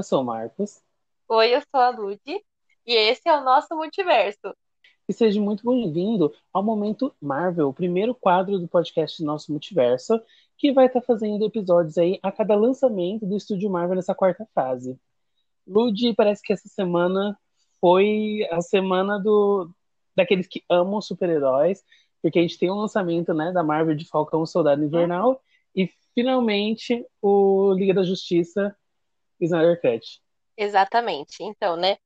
[0.00, 0.80] Eu sou o Marcos.
[1.28, 2.42] Oi, eu sou a Lud e
[2.86, 4.56] esse é o nosso multiverso.
[5.06, 10.18] E seja muito bem-vindo ao Momento Marvel, o primeiro quadro do podcast Nosso Multiverso,
[10.56, 14.98] que vai estar fazendo episódios aí a cada lançamento do Estúdio Marvel nessa quarta fase.
[15.66, 17.38] Lud, parece que essa semana
[17.78, 19.70] foi a semana do
[20.16, 21.84] daqueles que amam super-heróis,
[22.22, 25.36] porque a gente tem um lançamento né, da Marvel de Falcão Soldado Invernal hum.
[25.76, 28.74] e finalmente o Liga da Justiça
[29.40, 30.20] Snyder Cut.
[30.56, 31.42] Exatamente.
[31.42, 31.96] Então, né?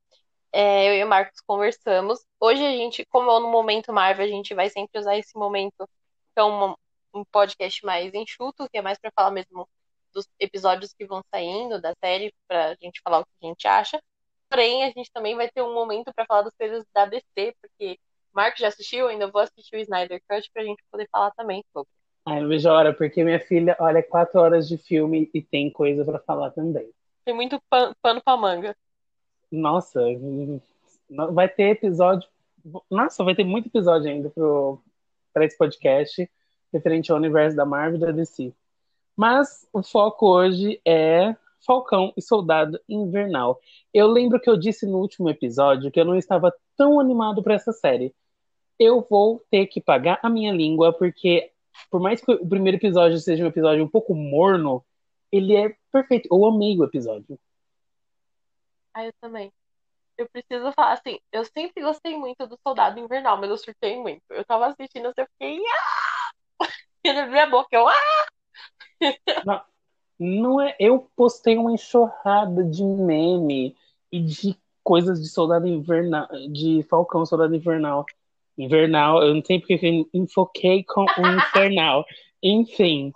[0.52, 2.24] É, eu e o Marcos conversamos.
[2.38, 5.88] Hoje a gente, como é no momento Marvel, a gente vai sempre usar esse momento
[6.38, 6.74] um,
[7.12, 9.68] um podcast mais enxuto, que é mais para falar mesmo
[10.12, 13.66] dos episódios que vão saindo da série, para a gente falar o que a gente
[13.66, 14.00] acha.
[14.48, 17.98] Porém, a gente também vai ter um momento para falar das coisas da DC, porque
[18.32, 21.32] o Marcos já assistiu, ainda vou assistir o Snyder Cut para a gente poder falar
[21.32, 21.90] também sobre.
[22.26, 25.70] Ai, não vejo a hora, porque minha filha olha quatro horas de filme e tem
[25.70, 26.88] coisa para falar também.
[27.24, 28.76] Tem muito pano, pano pra manga.
[29.50, 30.00] Nossa,
[31.32, 32.28] vai ter episódio.
[32.90, 34.32] Nossa, vai ter muito episódio ainda
[35.32, 36.30] para esse podcast
[36.72, 38.52] referente ao universo da Marvel e da DC.
[39.16, 43.60] Mas o foco hoje é Falcão e Soldado Invernal.
[43.92, 47.54] Eu lembro que eu disse no último episódio que eu não estava tão animado para
[47.54, 48.14] essa série.
[48.78, 51.52] Eu vou ter que pagar a minha língua, porque
[51.90, 54.84] por mais que o primeiro episódio seja um episódio um pouco morno,
[55.30, 56.28] ele é perfeito.
[56.30, 57.38] Eu amei o episódio.
[58.92, 59.52] Ah, eu também.
[60.18, 64.22] Eu preciso falar, assim, eu sempre gostei muito do Soldado Invernal, mas eu surtei muito.
[64.30, 65.58] Eu tava assistindo, eu fiquei.
[65.58, 66.30] Ah!
[67.04, 67.86] Ele abriu a boca, eu.
[67.88, 68.26] Ah!
[69.44, 69.62] Não,
[70.18, 70.76] não é.
[70.78, 73.76] Eu postei uma enxurrada de meme
[74.10, 78.06] e de coisas de Soldado Invernal, de Falcão Soldado Invernal.
[78.56, 81.06] Invernal, eu não sei porque eu enfoquei com o
[81.36, 82.06] Infernal.
[82.40, 83.12] Enfim.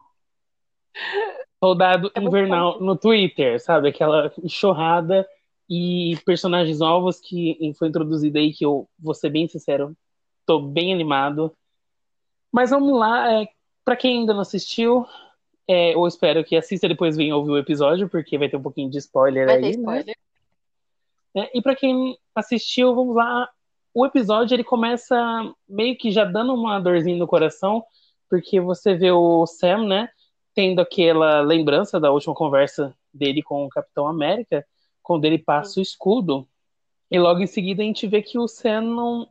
[1.63, 3.89] Soldado é Invernal no Twitter, sabe?
[3.89, 5.27] Aquela enxurrada
[5.69, 9.97] e personagens novos que foi introduzido aí, que eu vou ser bem sincero,
[10.47, 11.53] tô bem animado.
[12.51, 13.49] Mas vamos lá, é,
[13.85, 15.05] para quem ainda não assistiu,
[15.67, 18.91] é, eu espero que assista depois venha ouvir o episódio, porque vai ter um pouquinho
[18.91, 19.63] de spoiler vai aí.
[19.63, 19.71] Né?
[19.71, 20.17] spoiler.
[21.35, 21.43] Né?
[21.43, 23.49] É, e para quem assistiu, vamos lá.
[23.93, 25.17] O episódio ele começa
[25.69, 27.85] meio que já dando uma dorzinha no coração,
[28.31, 30.09] porque você vê o Sam, né?
[30.59, 34.67] Tendo aquela lembrança da última conversa dele com o Capitão América,
[35.01, 36.49] quando ele passa o escudo,
[37.09, 39.29] e logo em seguida a gente vê que o Sam não,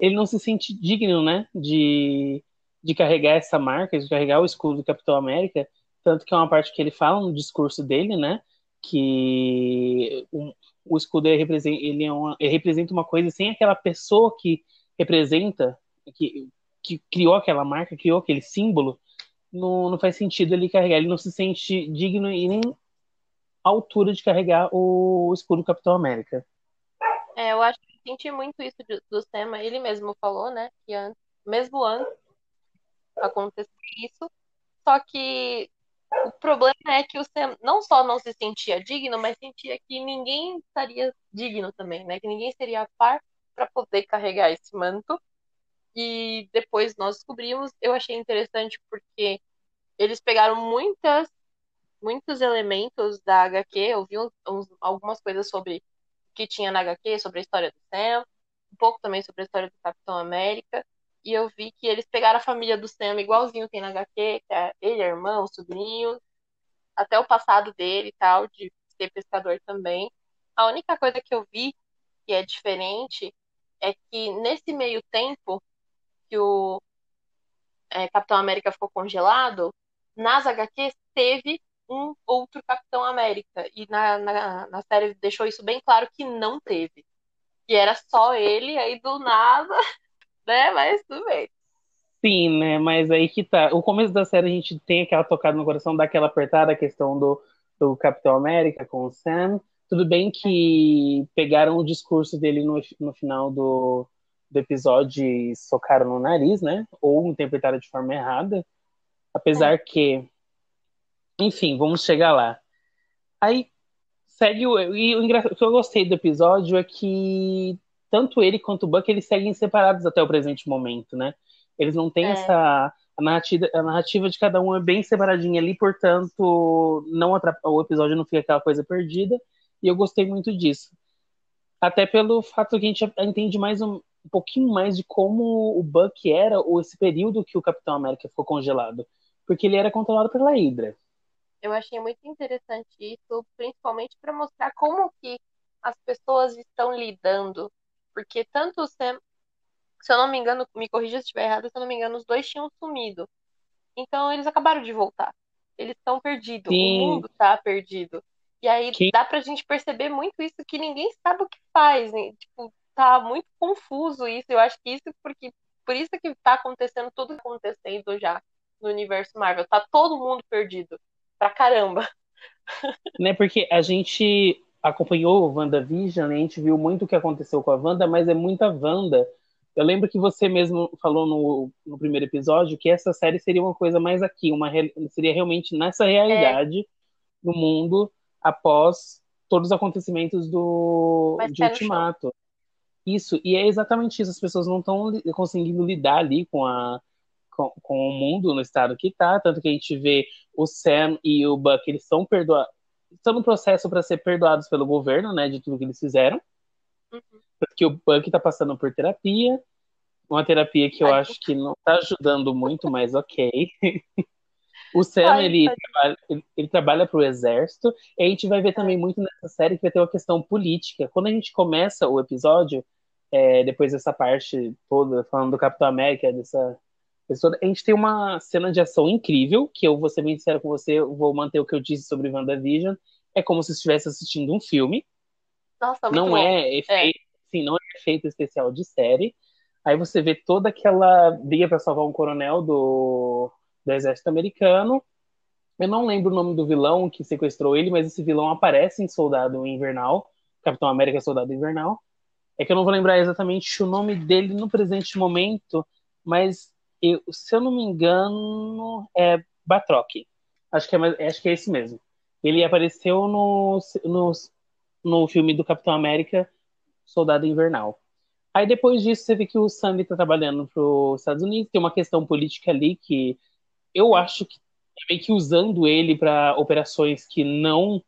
[0.00, 2.42] ele não se sente digno, né, de,
[2.82, 5.68] de carregar essa marca, de carregar o escudo do Capitão América,
[6.02, 8.40] tanto que é uma parte que ele fala no discurso dele, né,
[8.80, 10.50] que o,
[10.82, 14.62] o escudo ele representa, ele, é uma, ele representa uma coisa sem aquela pessoa que
[14.98, 15.76] representa,
[16.14, 16.48] que,
[16.82, 18.98] que criou aquela marca, criou aquele símbolo,
[19.54, 20.96] não, não faz sentido ele carregar.
[20.96, 22.60] Ele não se sente digno e nem
[23.62, 26.44] à altura de carregar o escudo do Capitão América.
[27.36, 28.76] É, eu acho que senti muito isso
[29.10, 29.56] do Sam.
[29.58, 30.70] Ele mesmo falou, né?
[30.86, 32.12] Que antes, mesmo antes
[33.16, 34.30] acontecer isso.
[34.86, 35.70] Só que
[36.26, 40.04] o problema é que o Sam não só não se sentia digno, mas sentia que
[40.04, 42.20] ninguém estaria digno também, né?
[42.20, 43.22] Que ninguém seria par
[43.54, 45.20] para poder carregar esse manto.
[45.96, 49.40] E depois nós descobrimos, eu achei interessante porque
[49.98, 51.28] eles pegaram muitas,
[52.02, 56.80] muitos elementos da HQ, eu vi uns, uns, algumas coisas sobre o que tinha na
[56.80, 58.24] HQ, sobre a história do Sam,
[58.72, 60.84] um pouco também sobre a história do Capitão América,
[61.24, 64.54] e eu vi que eles pegaram a família do Sam igualzinho tem na HQ, que
[64.54, 66.20] é ele, a irmã, o sobrinho,
[66.96, 70.10] até o passado dele e tal, de ser pescador também.
[70.56, 71.74] A única coisa que eu vi
[72.26, 73.34] que é diferente
[73.80, 75.62] é que nesse meio tempo
[76.28, 76.80] que o
[77.90, 79.72] é, Capitão América ficou congelado,
[80.16, 83.68] nas HQs teve um outro Capitão América.
[83.74, 87.04] E na, na, na série deixou isso bem claro que não teve.
[87.66, 89.74] Que era só ele, aí do nada,
[90.46, 90.70] né?
[90.72, 91.48] Mas tudo bem.
[92.24, 92.78] Sim, né?
[92.78, 93.70] Mas aí que tá.
[93.72, 97.18] O começo da série a gente tem aquela tocada no coração, daquela apertada, a questão
[97.18, 97.40] do,
[97.78, 99.60] do Capitão América com o Sam.
[99.88, 104.08] Tudo bem que pegaram o discurso dele no, no final do,
[104.54, 106.86] do episódio e socaram no nariz, né?
[107.02, 108.64] Ou interpretaram de forma errada.
[109.34, 109.78] Apesar é.
[109.78, 110.24] que.
[111.38, 112.58] Enfim, vamos chegar lá.
[113.40, 113.66] Aí
[114.26, 114.78] segue o.
[114.94, 117.78] E o, que eu gostei do episódio é que
[118.10, 121.34] tanto ele quanto o Buck eles seguem separados até o presente momento, né?
[121.76, 122.30] Eles não têm é.
[122.30, 122.92] essa.
[123.16, 128.16] A narrativa, a narrativa de cada um é bem separadinha ali, portanto, não o episódio
[128.16, 129.36] não fica aquela coisa perdida.
[129.80, 130.90] E eu gostei muito disso.
[131.80, 135.82] Até pelo fato que a gente entende mais um, um pouquinho mais de como o
[135.82, 139.06] Buck era ou esse período que o Capitão América ficou congelado,
[139.46, 140.96] porque ele era controlado pela Hydra.
[141.60, 145.38] Eu achei muito interessante isso, principalmente para mostrar como que
[145.82, 147.70] as pessoas estão lidando.
[148.14, 149.18] Porque tanto o Sam,
[150.00, 152.16] se eu não me engano, me corrija se estiver errado, se eu não me engano,
[152.16, 153.28] os dois tinham sumido.
[153.96, 155.34] Então eles acabaram de voltar.
[155.76, 156.72] Eles estão perdidos.
[156.72, 157.00] Sim.
[157.00, 158.22] O mundo tá perdido.
[158.62, 162.12] E aí Que- dá pra gente perceber muito isso, que ninguém sabe o que faz.
[162.12, 162.32] né?
[162.38, 164.46] Tipo, tá muito confuso isso.
[164.48, 165.52] Eu acho que isso porque
[165.84, 168.42] por isso que tá acontecendo tudo que tá acontecendo já
[168.80, 169.66] no universo Marvel.
[169.68, 170.98] Tá todo mundo perdido.
[171.38, 172.08] Pra caramba.
[173.18, 173.34] né?
[173.34, 177.70] Porque a gente acompanhou o WandaVision e a gente viu muito o que aconteceu com
[177.70, 179.26] a Wanda, mas é muita Wanda.
[179.74, 183.74] Eu lembro que você mesmo falou no, no primeiro episódio que essa série seria uma
[183.74, 184.70] coisa mais aqui, uma
[185.10, 186.86] seria realmente nessa realidade
[187.42, 192.34] no mundo após todos os acontecimentos do de no Ultimato.
[193.06, 194.30] Isso, e é exatamente isso.
[194.30, 197.00] As pessoas não estão conseguindo lidar ali com a
[197.54, 201.18] com, com o mundo no estado que tá, tanto que a gente vê o Sam
[201.22, 202.72] e o Buck, eles são perdoados,
[203.12, 206.40] estão no processo para ser perdoados pelo governo, né, de tudo que eles fizeram.
[207.12, 207.20] Uhum.
[207.58, 209.60] Porque o Buck tá passando por terapia,
[210.28, 213.70] uma terapia que eu Ai, acho que não tá ajudando muito, mas ok.
[214.94, 218.72] o Sam, Ai, ele, trabalha, ele, ele trabalha pro exército, e a gente vai ver
[218.72, 221.08] também muito nessa série que vai ter uma questão política.
[221.12, 222.84] Quando a gente começa o episódio,
[223.32, 226.78] é, depois dessa parte toda, falando do Capitão América, dessa
[227.26, 230.60] pessoa, a gente tem uma cena de ação incrível, que eu vou ser bem sincero
[230.60, 232.94] com você, eu vou manter o que eu disse sobre WandaVision,
[233.34, 235.04] é como se estivesse assistindo um filme,
[235.80, 236.36] Nossa, muito não bom.
[236.36, 237.18] é efeito,
[237.50, 239.34] sim, não é efeito especial de série.
[239.84, 243.52] Aí você vê toda aquela briga para salvar um coronel do,
[243.84, 245.02] do exército americano.
[245.78, 249.08] Eu não lembro o nome do vilão que sequestrou ele, mas esse vilão aparece em
[249.08, 250.30] Soldado Invernal,
[250.62, 252.00] Capitão América Soldado Invernal.
[252.58, 255.86] É que eu não vou lembrar exatamente o nome dele no presente momento,
[256.24, 256.72] mas
[257.02, 260.08] eu- se eu não me engano, é Batroc.
[260.72, 262.00] Acho que é, acho que é esse mesmo.
[262.42, 264.32] Ele apareceu no, no,
[265.04, 266.48] no filme do Capitão América
[267.04, 267.98] Soldado Invernal.
[268.54, 271.80] Aí depois disso você vê que o Sam está trabalhando para os Estados Unidos, tem
[271.80, 273.38] uma questão política ali que
[273.94, 274.58] eu acho que
[275.08, 278.02] meio que usando ele para operações que não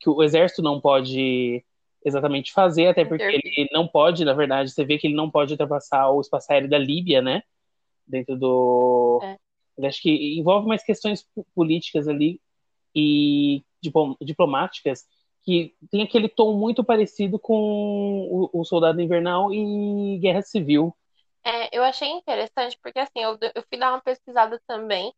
[0.00, 1.64] que o exército não pode
[2.04, 5.52] exatamente fazer, até porque ele não pode, na verdade, você vê que ele não pode
[5.52, 7.42] ultrapassar o espaço aéreo da Líbia, né?
[8.06, 9.20] Dentro do.
[9.22, 9.86] É.
[9.86, 12.40] Acho que envolve mais questões políticas ali
[12.94, 13.62] e
[14.20, 15.06] diplomáticas
[15.44, 20.94] que tem aquele tom muito parecido com o, o Soldado Invernal e Guerra Civil.
[21.44, 25.12] É, eu achei interessante porque assim, eu, eu fui dar uma pesquisada também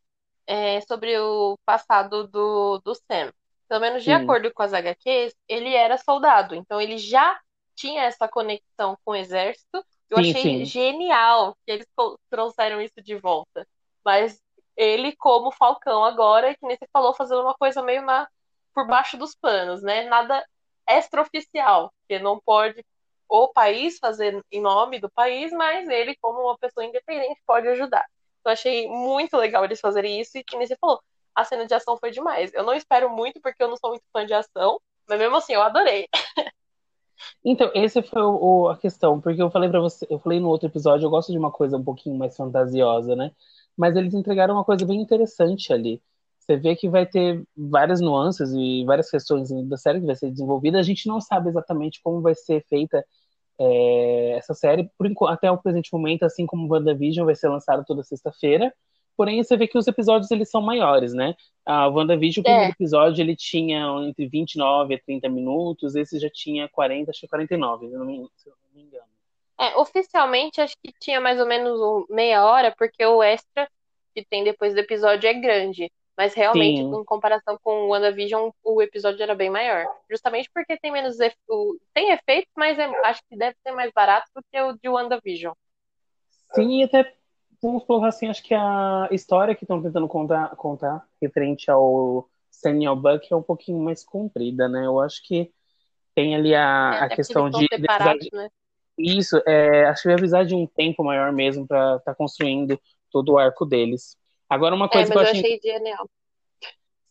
[0.46, 3.32] é, sobre o passado do, do Sam.
[3.68, 4.16] Pelo menos de Sim.
[4.16, 7.38] acordo com as HQs, ele era soldado, então ele já
[7.74, 9.84] tinha essa conexão com o exército.
[10.08, 10.64] Eu Sim, achei sim.
[10.64, 11.86] genial que eles
[12.28, 13.66] trouxeram isso de volta.
[14.04, 14.40] Mas
[14.76, 18.28] ele, como Falcão agora, que nem você falou, fazendo uma coisa meio na,
[18.74, 20.04] por baixo dos panos, né?
[20.04, 20.44] Nada
[20.88, 22.84] extraoficial, que não pode
[23.28, 28.04] o país fazer em nome do país, mas ele, como uma pessoa independente, pode ajudar.
[28.44, 31.00] Eu achei muito legal eles fazerem isso e que nem você falou,
[31.34, 32.52] a cena de ação foi demais.
[32.54, 35.54] Eu não espero muito porque eu não sou muito fã de ação, mas mesmo assim
[35.54, 36.08] eu adorei.
[37.44, 40.68] Então, essa foi o- a questão, porque eu falei para você, eu falei no outro
[40.68, 43.32] episódio, eu gosto de uma coisa um pouquinho mais fantasiosa, né?
[43.76, 46.02] Mas eles entregaram uma coisa bem interessante ali.
[46.38, 50.30] Você vê que vai ter várias nuances e várias questões da série que vai ser
[50.30, 50.78] desenvolvida.
[50.78, 53.04] A gente não sabe exatamente como vai ser feita
[53.60, 57.84] é, essa série, por até o presente momento, assim como o WandaVision vai ser lançado
[57.84, 58.72] toda sexta-feira.
[59.16, 61.34] Porém, você vê que os episódios eles são maiores, né?
[61.66, 62.50] A WandaVision, o É.
[62.52, 67.28] primeiro episódio, ele tinha entre 29 a 30 minutos, esse já tinha 40, acho que
[67.28, 69.04] 49, se eu não me, se eu não me engano.
[69.58, 73.68] É, oficialmente acho que tinha mais ou menos meia hora, porque o extra
[74.14, 75.92] que tem depois do episódio é grande.
[76.20, 76.94] Mas realmente, Sim.
[76.94, 79.86] em comparação com o WandaVision, o episódio era bem maior.
[80.10, 81.34] Justamente porque tem menos efe-
[81.94, 85.54] tem efeitos, mas é- acho que deve ser mais barato do que o de WandaVision.
[86.54, 87.14] Sim, e até
[87.62, 92.28] vamos colocar assim, acho que a história que estão tentando contar, contar referente ao
[92.86, 94.84] ao Buck é um pouquinho mais comprida, né?
[94.84, 95.50] Eu acho que
[96.14, 98.50] tem ali a, É, a questão de, de né?
[98.98, 102.78] Isso, é, acho que vai precisar de um tempo maior mesmo para estar construindo
[103.10, 104.19] todo o arco deles.
[104.50, 105.40] Agora, uma É, coisa mas que eu eu achei.
[105.40, 106.10] achei genial.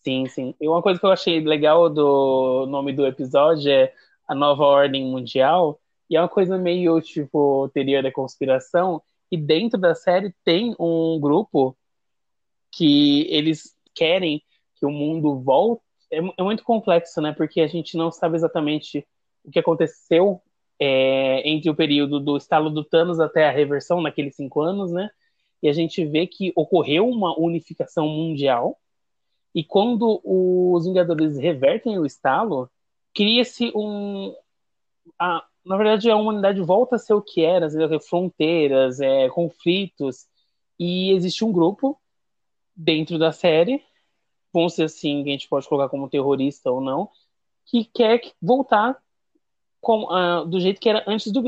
[0.03, 0.55] Sim, sim.
[0.59, 3.93] E uma coisa que eu achei legal do nome do episódio é
[4.27, 5.79] a nova ordem mundial.
[6.09, 9.01] E é uma coisa meio tipo teoria da conspiração.
[9.31, 11.77] E dentro da série tem um grupo
[12.71, 14.43] que eles querem
[14.75, 15.83] que o mundo volte.
[16.11, 17.33] É, é muito complexo, né?
[17.33, 19.07] Porque a gente não sabe exatamente
[19.43, 20.41] o que aconteceu
[20.79, 25.09] é, entre o período do estalo do Thanos até a reversão, naqueles cinco anos, né?
[25.61, 28.79] E a gente vê que ocorreu uma unificação mundial
[29.53, 32.69] E quando os Vingadores revertem o estalo,
[33.13, 34.35] cria-se um.
[35.19, 37.67] A, na verdade, a humanidade volta a ser o que era,
[37.99, 40.27] fronteiras, é, conflitos.
[40.79, 41.99] E existe um grupo
[42.75, 43.83] dentro da série,
[44.53, 47.09] vamos ser assim, que a gente pode colocar como terrorista ou não,
[47.65, 48.97] que quer voltar
[49.81, 51.43] com, uh, do jeito que era antes do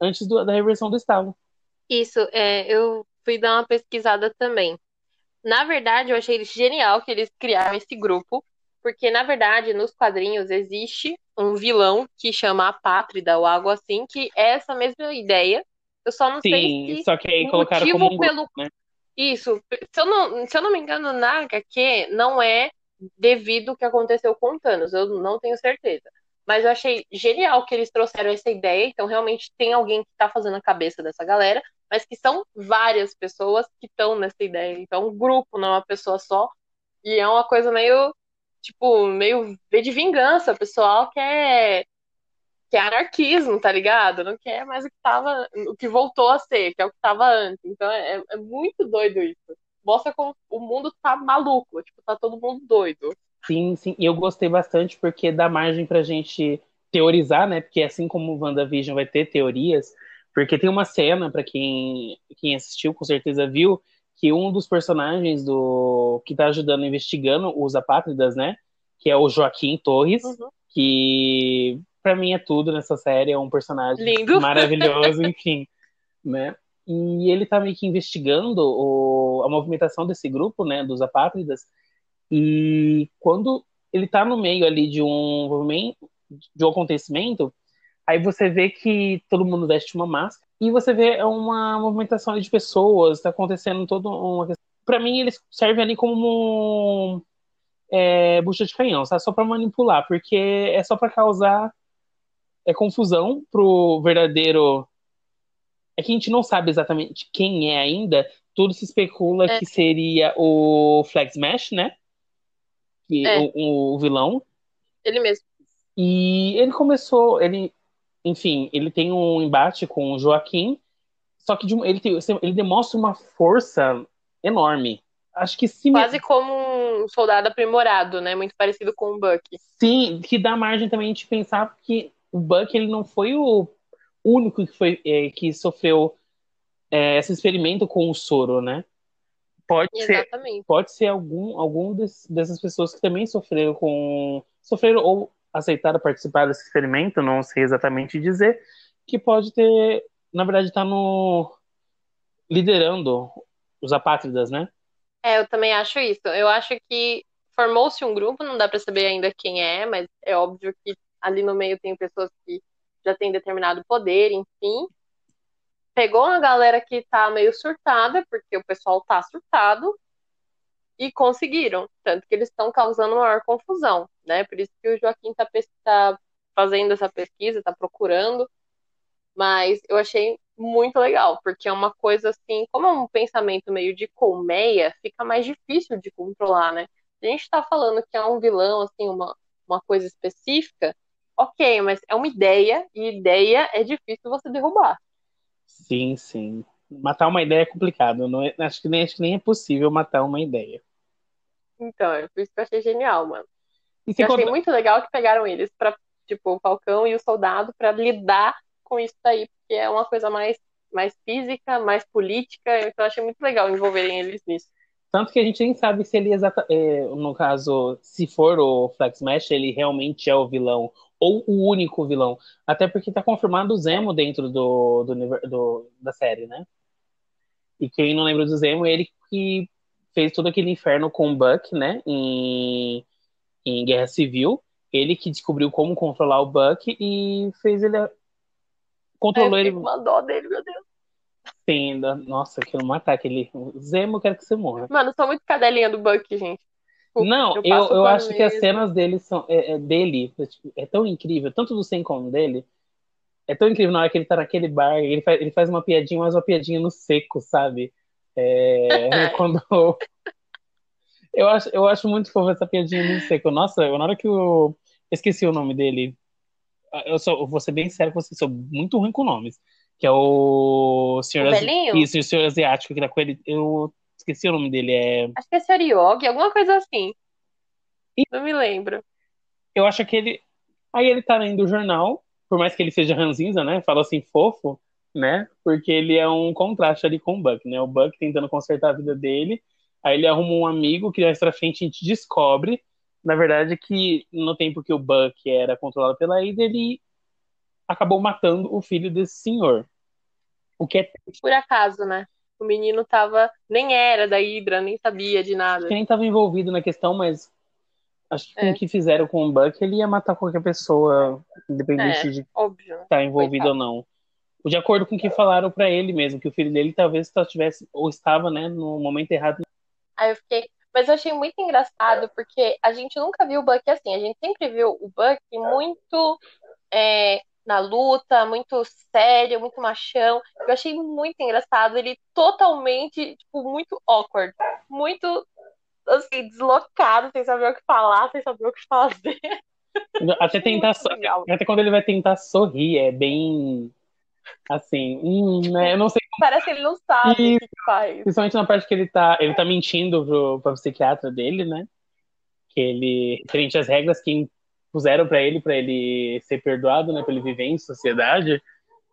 [0.00, 1.34] antes do, da reversão do estalo.
[1.88, 4.78] Isso, é, eu fui dar uma pesquisada também.
[5.44, 8.44] Na verdade, eu achei genial que eles criaram esse grupo,
[8.82, 14.06] porque na verdade, nos quadrinhos existe um vilão que chama a Pátrida ou algo assim,
[14.08, 15.64] que é essa mesma ideia.
[16.04, 18.68] Eu só não Sim, sei se só que aí colocaram como um pelo grupo, né?
[19.16, 22.70] Isso, se eu não, se eu não me engano, na HQ não é
[23.18, 26.10] devido ao que aconteceu com o Thanos, eu não tenho certeza.
[26.46, 28.86] Mas eu achei genial que eles trouxeram essa ideia.
[28.86, 33.14] Então, realmente tem alguém que está fazendo a cabeça dessa galera, mas que são várias
[33.14, 34.78] pessoas que estão nessa ideia.
[34.78, 36.48] Então, um grupo, não é uma pessoa só.
[37.04, 38.14] E é uma coisa meio,
[38.62, 40.52] tipo, meio de vingança.
[40.52, 41.86] O pessoal quer,
[42.70, 44.24] quer anarquismo, tá ligado?
[44.24, 46.96] Não quer mais o que tava, o que voltou a ser, que é o que
[46.96, 47.64] estava antes.
[47.64, 49.56] Então, é, é muito doido isso.
[49.84, 53.16] Mostra como o mundo tá maluco, tipo, tá todo mundo doido.
[53.46, 53.94] Sim, sim.
[53.96, 57.60] E eu gostei bastante porque dá margem pra gente teorizar, né?
[57.60, 59.94] Porque assim como o WandaVision vai ter teorias,
[60.36, 63.80] porque tem uma cena, para quem, quem assistiu, com certeza viu,
[64.16, 68.54] que um dos personagens do que tá ajudando investigando os apátridas, né?
[68.98, 70.48] Que é o Joaquim Torres, Uhum.
[70.68, 74.38] que para mim é tudo nessa série, é um personagem Lindo.
[74.38, 75.66] maravilhoso, enfim,
[76.22, 76.54] né?
[76.86, 81.62] E ele tá meio que investigando o, a movimentação desse grupo, né, dos apátridas,
[82.30, 85.66] e quando ele tá no meio ali de um
[86.54, 87.54] de um acontecimento,
[88.06, 92.48] aí você vê que todo mundo veste uma máscara e você vê uma movimentação de
[92.50, 94.64] pessoas, tá acontecendo toda uma questão.
[94.84, 97.22] Pra mim, eles servem ali como
[97.90, 99.22] é, bucha de canhão, sabe?
[99.22, 101.72] Só pra manipular, porque é só pra causar
[102.64, 104.86] é, confusão pro verdadeiro.
[105.96, 108.26] É que a gente não sabe exatamente quem é ainda.
[108.54, 109.58] Tudo se especula É.
[109.58, 111.92] que seria o Flag Smash, né?
[113.08, 113.38] Que, É.
[113.54, 114.42] o, o vilão.
[115.04, 115.44] Ele mesmo.
[115.96, 117.72] E ele começou, ele,
[118.26, 120.78] enfim, ele tem um embate com o Joaquim,
[121.38, 124.04] só que de ele, tem- ele demonstra uma força
[124.42, 125.00] enorme.
[125.34, 126.52] Acho que se Quase como
[127.04, 128.34] um soldado aprimorado, né?
[128.34, 129.42] Muito parecido com o Buck.
[129.78, 133.68] sim, que dá margem também de pensar que o Buck ele não foi o
[134.24, 136.16] único que foi é, que sofreu
[136.90, 138.84] é, esse experimento com o soro, né?
[139.68, 140.64] Pode ser, Exatamente.
[140.64, 144.42] pode ser algum, algum des- dessas pessoas que também sofreram com.
[144.62, 148.60] Sofreram ou aceitaram participar desse experimento, não sei exatamente dizer,
[149.06, 151.50] que pode ter, na verdade, tá no.
[152.50, 153.30] liderando
[153.80, 154.68] os apátridas, né?
[155.22, 156.26] É, eu também acho isso.
[156.26, 160.36] Eu acho que formou-se um grupo, não dá pra saber ainda quem é, mas é
[160.36, 162.62] óbvio que ali no meio tem pessoas que
[163.04, 164.86] já têm determinado poder, enfim.
[165.94, 169.98] Pegou uma galera que tá meio surtada, porque o pessoal tá surtado,
[170.98, 171.88] e conseguiram.
[172.02, 174.44] Tanto que eles estão causando maior confusão, né?
[174.44, 176.18] Por isso que o Joaquim tá, pes- tá
[176.54, 178.48] fazendo essa pesquisa, tá procurando.
[179.34, 183.94] Mas eu achei muito legal, porque é uma coisa assim, como é um pensamento meio
[183.94, 186.86] de colmeia, fica mais difícil de controlar, né?
[187.20, 189.36] Se a gente tá falando que é um vilão, assim, uma,
[189.68, 190.96] uma coisa específica,
[191.36, 194.98] ok, mas é uma ideia, e ideia é difícil você derrubar.
[195.66, 196.64] Sim, sim.
[196.90, 198.28] Matar uma ideia é complicado.
[198.28, 200.80] Não é- acho, que nem, acho que nem é possível matar uma ideia.
[201.78, 203.44] Então, é por isso que eu achei genial, mano.
[204.06, 205.94] E Eu achei contar- muito legal que pegaram eles pra,
[206.26, 210.30] tipo, o Falcão e o Soldado pra lidar com isso daí, porque é uma coisa
[210.30, 210.56] mais,
[210.92, 214.68] mais física, mais política, então eu achei muito legal envolverem eles nisso.
[215.10, 218.90] Tanto que a gente nem sabe se ele exata, é, no caso, se for o
[218.90, 222.38] Flag Smash, ele realmente é o vilão ou o único vilão.
[222.66, 225.14] Até porque tá confirmado o Zemo dentro do, do,
[225.48, 226.66] do- da série, né?
[227.80, 229.68] E quem não lembra do Zemo, ele que
[230.14, 232.02] fez todo aquele inferno com o Buck, né?
[232.06, 233.04] Em,
[233.64, 234.62] em Guerra Civil.
[234.92, 237.98] Ele que descobriu como controlar o Buck e fez ele.
[239.18, 239.70] Controlou É, eu ele
[240.04, 240.84] dó dele, meu Deus.
[241.68, 242.14] ainda.
[242.14, 243.50] Nossa, eu quero matar aquele.
[243.78, 244.86] Zemo, eu quero que você morra.
[244.88, 246.60] Mano, eu sou muito cadelinha do Buck, gente.
[247.14, 248.60] Não, eu, eu pano acho que as mesmo.
[248.60, 252.30] cenas dele são é, é dele é, tipo, é tão incrível, tanto do Sem como
[252.30, 252.64] dele.
[253.48, 255.82] É tão incrível na hora que ele tá naquele bar, ele faz, ele faz uma
[255.82, 257.92] piadinha, mas uma piadinha no seco, sabe?
[258.36, 259.62] É, quando
[261.32, 263.50] eu acho, eu acho muito fofo essa piadinha no seco.
[263.50, 264.76] Nossa, na hora que eu
[265.10, 266.16] esqueci o nome dele.
[267.04, 269.60] Eu, sou, eu vou ser bem sério com você, sou muito ruim com nomes.
[269.98, 271.96] Que é o senhor O velhinho?
[271.96, 273.38] Isso, o senhor asiático que tá com ele.
[273.46, 277.14] Eu esqueci o nome dele, é Acho que é Seriogi, alguma coisa assim.
[278.32, 279.04] Não me lembro.
[279.74, 280.40] Eu acho que ele.
[280.92, 283.80] Aí ele tá lendo o jornal, por mais que ele seja ranzinza, né?
[283.82, 284.80] Fala assim, fofo,
[285.14, 285.48] né?
[285.64, 287.80] Porque ele é um contraste ali com o Buck, né?
[287.80, 289.62] O Buck tentando consertar a vida dele.
[290.02, 292.82] Aí ele arruma um amigo que mais pra frente a gente descobre,
[293.24, 297.00] na verdade, que no tempo que o Buck era controlado pela Ida, ele
[297.88, 299.84] acabou matando o filho desse senhor.
[300.78, 301.10] O que é
[301.40, 302.26] Por acaso, né?
[302.58, 303.50] O menino tava.
[303.68, 305.88] Nem era da Hydra, nem sabia de nada.
[305.88, 307.50] que nem estava envolvido na questão, mas
[308.30, 308.70] acho que com É.
[308.70, 312.30] o que fizeram com o Buck, ele ia matar qualquer pessoa, independente É.
[312.30, 313.02] de Óbvio.
[313.02, 313.70] estar envolvido Coitado.
[313.70, 314.06] ou não.
[314.64, 317.88] De acordo com o que falaram pra ele mesmo, que o filho dele talvez tivesse
[317.92, 319.62] ou estava, né, no momento errado.
[320.16, 320.68] Aí eu fiquei.
[320.92, 324.14] Mas eu achei muito engraçado, porque a gente nunca viu o Buck assim.
[324.14, 326.38] A gente sempre viu o Buck muito
[326.92, 330.40] é, na luta, muito sério, muito machão.
[330.66, 331.98] Eu achei muito engraçado.
[331.98, 334.54] Ele totalmente, tipo, muito awkward.
[334.88, 335.46] Muito,
[336.08, 339.38] assim, deslocado, sem saber o que falar, sem saber o que fazer.
[340.40, 341.08] Até tentar so-
[341.50, 343.92] até quando ele vai tentar sorrir, é bem
[344.70, 345.92] assim, hum, né?
[345.94, 348.22] Eu não sei, Parece que ele não sabe o que faz.
[348.22, 351.86] principalmente na parte que ele tá, ele tá mentindo pro, pro psiquiatra dele, né?
[352.70, 354.48] Que ele, referente às regras que
[354.92, 357.22] puseram pra ele, pra ele ser perdoado, né?
[357.22, 358.62] Pra ele viver em sociedade.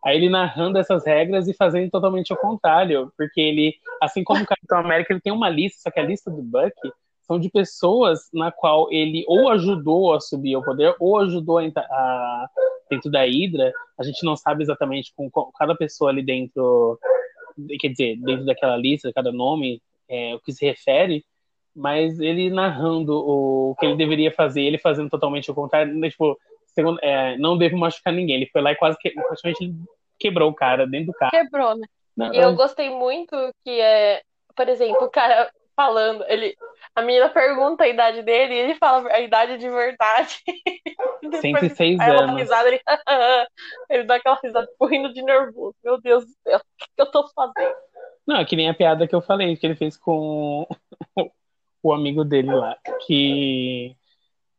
[0.04, 4.46] Aí ele narrando essas regras e fazendo totalmente o contrário, porque ele, assim como o
[4.46, 6.74] Capitão América, ele tem uma lista, só que a lista do Buck
[7.22, 11.62] são de pessoas na qual ele ou ajudou a subir ao poder ou ajudou a,
[11.76, 12.48] a-
[12.90, 13.72] dentro da Hydra.
[13.98, 16.98] A gente não sabe exatamente com cada pessoa ali dentro,
[17.80, 21.24] quer dizer, dentro daquela lista, cada nome, é, o que se refere,
[21.74, 26.38] mas ele narrando o que ele deveria fazer, ele fazendo totalmente o contrário, né, tipo,
[26.74, 28.36] segundo, é, não devo machucar ninguém.
[28.36, 29.74] Ele foi lá e quase que, praticamente
[30.18, 31.30] quebrou o cara dentro do carro.
[31.30, 31.86] Quebrou, né?
[32.16, 34.22] Não, E eu gostei muito que é,
[34.54, 36.56] por exemplo, o cara falando, ele,
[36.94, 40.38] a menina pergunta a idade dele e ele fala a idade de verdade.
[41.22, 42.40] E depois 106 aí ela dá anos.
[42.40, 42.80] risada, ele,
[43.90, 45.74] ele dá aquela risada, tipo, rindo de nervoso.
[45.82, 47.74] Meu Deus do céu, o que que eu tô fazendo?
[48.26, 50.66] Não, é que nem a piada que eu falei, que ele fez com
[51.82, 52.76] o amigo dele lá.
[53.06, 53.96] Que.